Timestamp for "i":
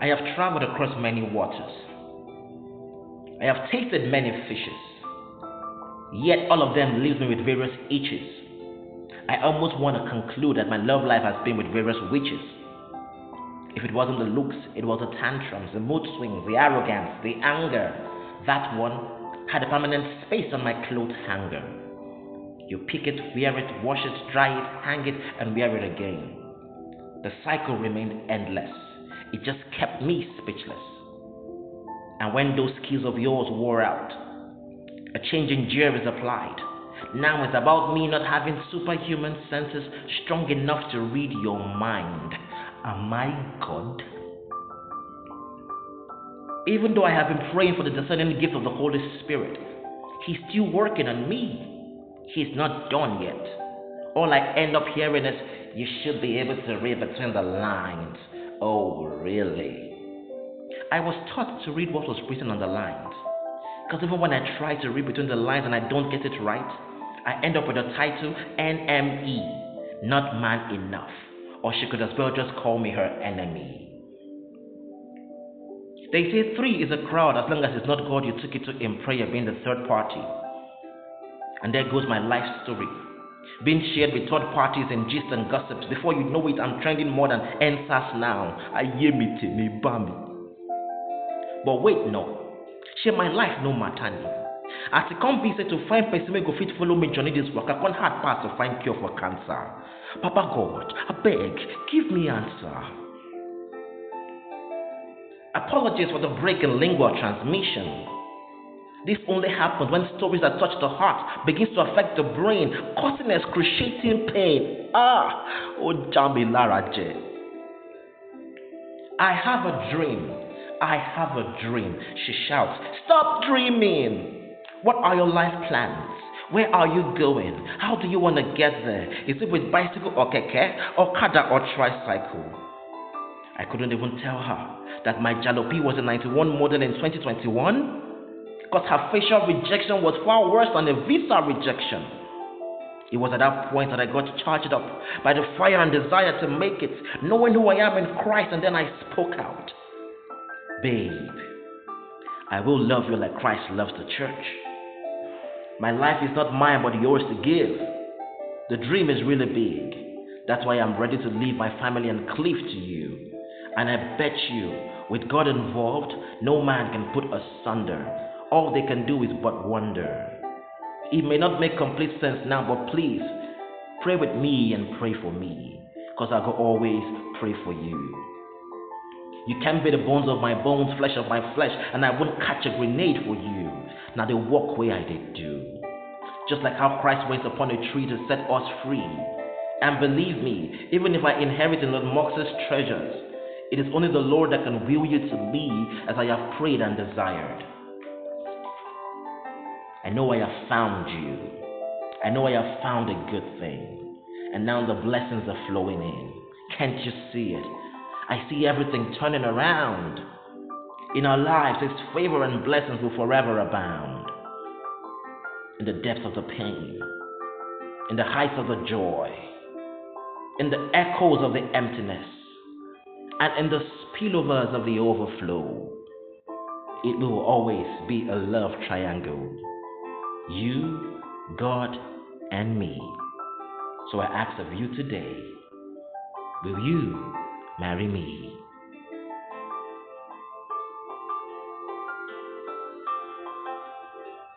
0.00-0.06, 3.40-3.46, 9.28-9.40, 43.12-43.28, 47.04-47.12, 54.32-54.54, 60.90-61.00, 64.32-64.56, 65.74-65.88, 67.26-67.40, 88.74-88.84, 97.68-97.80, 101.08-101.12, 119.20-119.32, 120.82-120.96, 133.56-133.64, 144.00-144.06, 147.68-147.76, 148.74-148.90, 152.50-152.60, 163.88-164.18, 176.32-176.44, 182.04-182.10, 184.92-185.02, 191.24-191.40, 196.16-196.26, 200.06-200.10, 200.32-200.38, 202.24-202.30, 202.46-202.52, 208.28-208.46, 234.20-234.26